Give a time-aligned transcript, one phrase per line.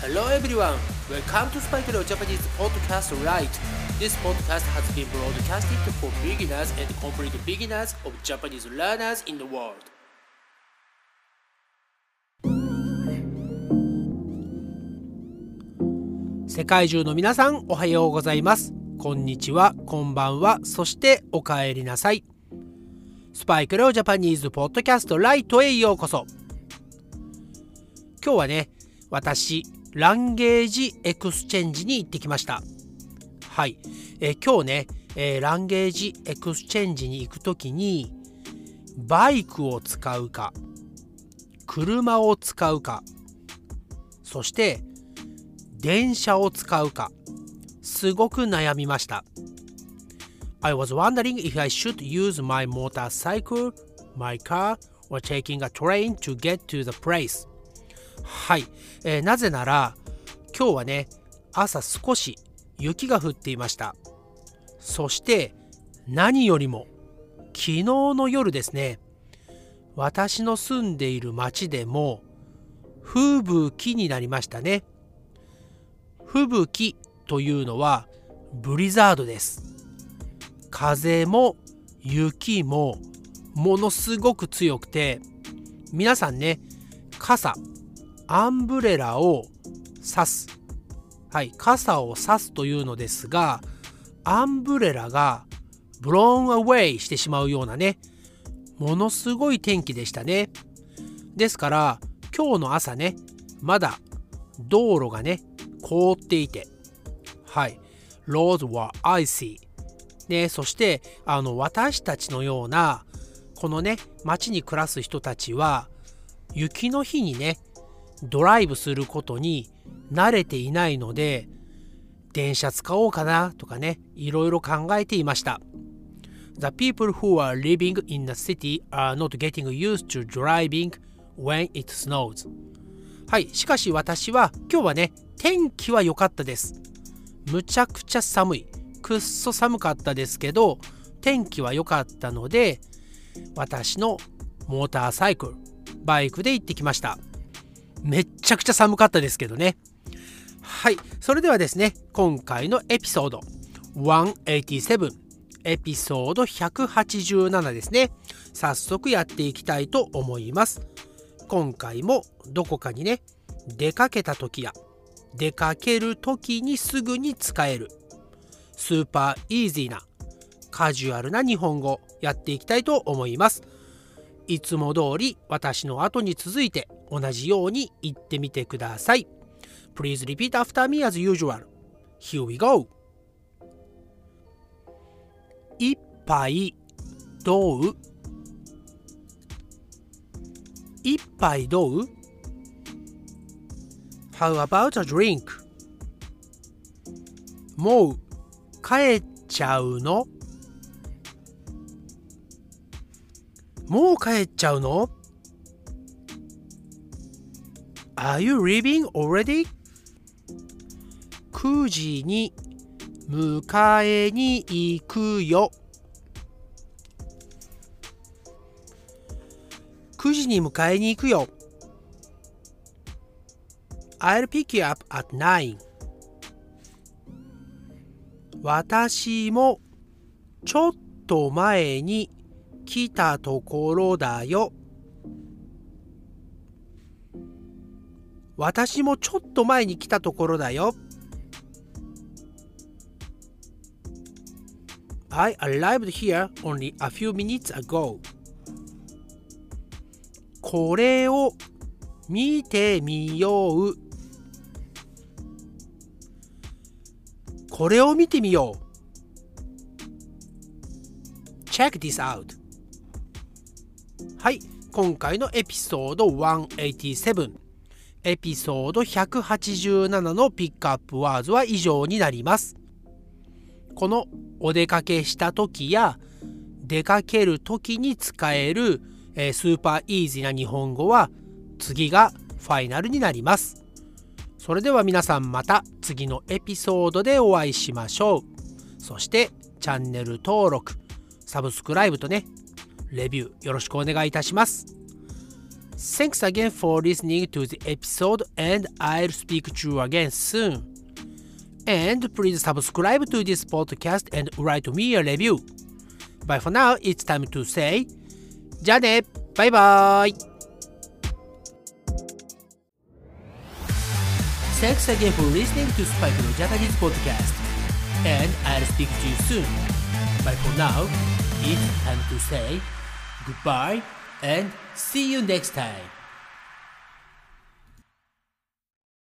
[0.00, 0.78] Hello everyone,
[1.10, 3.50] welcome to Spike Leo Japanese Podcast Right.
[3.98, 9.44] This podcast has been broadcasted for beginners and complete beginners of Japanese learners in the
[9.44, 9.74] world.
[16.46, 22.24] 世界中の皆さんおはようございますこんにちはこんばんはそしておかえりなさい
[23.32, 26.24] スパイクレオジャパニーズポッドキャストライトへようこそ
[28.24, 28.68] 今日はね
[29.10, 32.62] 私 language exchange に行ってきました。
[33.48, 33.78] はい、
[34.20, 38.12] え今日ね、えー、 language exchange に行く時に
[38.96, 40.52] バイクを使うか
[41.66, 43.02] 車を使うか
[44.22, 44.84] そして
[45.80, 47.10] 電車を使うか
[47.82, 49.24] すごく悩みました。
[50.60, 53.72] I was wondering if I should use my motorcycle,
[54.16, 54.76] my car,
[55.08, 57.47] or taking a train to get to the place.
[58.28, 58.66] はい、
[59.04, 59.94] えー、なぜなら
[60.56, 61.08] 今日はね
[61.52, 62.38] 朝少し
[62.78, 63.96] 雪が降っていました。
[64.78, 65.54] そして
[66.06, 66.86] 何よりも
[67.48, 68.98] 昨日の夜ですね。
[69.96, 72.22] 私の住んでいる町でも
[73.02, 74.84] 吹雪になりましたね。
[76.24, 78.06] 吹雪というのは
[78.52, 79.62] ブリザードです。
[80.70, 81.56] 風も
[82.02, 82.98] 雪も
[83.54, 85.20] ものすごく強くて
[85.92, 86.60] 皆さんね
[87.18, 87.54] 傘
[88.28, 89.46] アンブレラを
[89.96, 90.46] 刺す。
[91.32, 91.52] はい。
[91.56, 93.60] 傘を刺すというのですが
[94.22, 95.44] アンブレラが
[96.00, 97.98] ブローンアウェイしてしまうようなね
[98.78, 100.50] ものすごい天気でしたね。
[101.36, 102.00] ですから
[102.36, 103.16] 今日の朝ね
[103.60, 103.98] まだ
[104.60, 105.40] 道路がね
[105.82, 106.66] 凍っていて、
[107.46, 107.80] はい、
[108.28, 109.58] roads were icy。
[110.28, 113.04] ね、そしてあの私たちのような
[113.54, 115.88] このね街に暮らす人たちは
[116.52, 117.58] 雪の日にね
[118.22, 119.70] ドライブすることに
[120.12, 121.48] 慣れていないので
[122.32, 125.60] 電車使おうかなとかねいろいろ考えていました。
[126.58, 130.92] The people who are living in the city are not getting used to driving
[131.38, 132.48] when it snows.
[133.28, 136.80] はい、しかし私は今日はね天気は良かったです。
[137.50, 138.66] むちゃくちゃ寒い。
[139.00, 140.78] くっそ寒かったですけど、
[141.20, 142.80] 天気は良かったので、
[143.54, 144.18] 私の
[144.66, 145.54] モーターサイクル、
[146.04, 147.18] バイクで行ってきました。
[148.02, 149.76] めっちゃくちゃ寒かったですけどね。
[150.62, 153.40] はい、それではですね、今回のエピソード
[153.96, 155.10] 187、
[155.64, 158.10] エピソード187ですね。
[158.52, 160.82] 早速やっていきたいと思います。
[161.48, 163.22] 今回もどこかにね、
[163.76, 164.72] 出かけた時や
[165.34, 167.88] 出かける時にすぐに使える
[168.76, 170.02] スーパーイージーな
[170.70, 173.62] カジュアルな日本語やっていきたいと思います
[174.48, 179.28] いつも通り私の後に続いて同じように言ってみてください
[179.94, 181.62] Please repeat after me as usual
[182.18, 182.88] Here we go
[185.78, 186.74] 一杯
[187.44, 187.94] どう
[191.02, 192.00] 一杯どう
[194.32, 195.42] How about a drink?
[197.76, 198.18] もう
[198.82, 200.26] 帰っちゃうの
[203.88, 205.10] もう帰っちゃうの
[208.16, 209.66] Are you leaving already?
[211.52, 212.52] 9時に
[213.28, 215.70] 迎えに行くよ。
[220.18, 221.48] 9時に迎えに行くよ。
[224.20, 225.78] I'll pick you up at 9
[228.62, 229.80] 私も
[230.64, 230.92] ちょっ
[231.26, 232.30] と前に
[232.88, 234.72] 来たところだよ。
[238.56, 240.94] 私もちょっと前に来たところだよ。
[245.28, 248.18] I arrived here only a few minutes ago.
[250.62, 251.52] これを
[252.26, 253.96] 見てみよう。
[257.70, 258.88] これを見てみよう。
[261.66, 262.57] Check this out.
[264.36, 264.60] はい、
[264.92, 267.50] 今回のエピソード187
[268.24, 272.76] エピソード187のピックアップワーズは以上になります。
[273.94, 274.26] この
[274.60, 276.18] お出かけした時や
[276.84, 279.00] 出かける時に使える、
[279.34, 281.30] え、スーパーイージーな日本語は
[281.78, 283.84] 次がファイナルになります。
[284.58, 289.02] それでは皆さんまた次のエピソードでお会いしましょう。
[289.02, 290.94] そしてチャンネル登録、
[291.46, 292.44] サブスクライブとね、
[293.11, 294.85] レビューよろしくお願いいたします。
[295.95, 300.83] Thanks again for listening to the episode, and I'll speak to you again soon.
[301.85, 305.59] And please subscribe to this podcast and write me a review.
[306.45, 308.07] But for now, it's time to say,
[308.81, 309.23] じゃあね
[309.55, 310.33] バイバイ
[314.81, 317.53] Thanks again for listening to Spike no Japanese podcast.
[318.25, 319.65] And I'll speak to you soon.
[320.43, 321.07] But for now,
[321.61, 322.81] it's time to say
[323.48, 324.02] goodbye
[324.42, 326.17] and see you next time.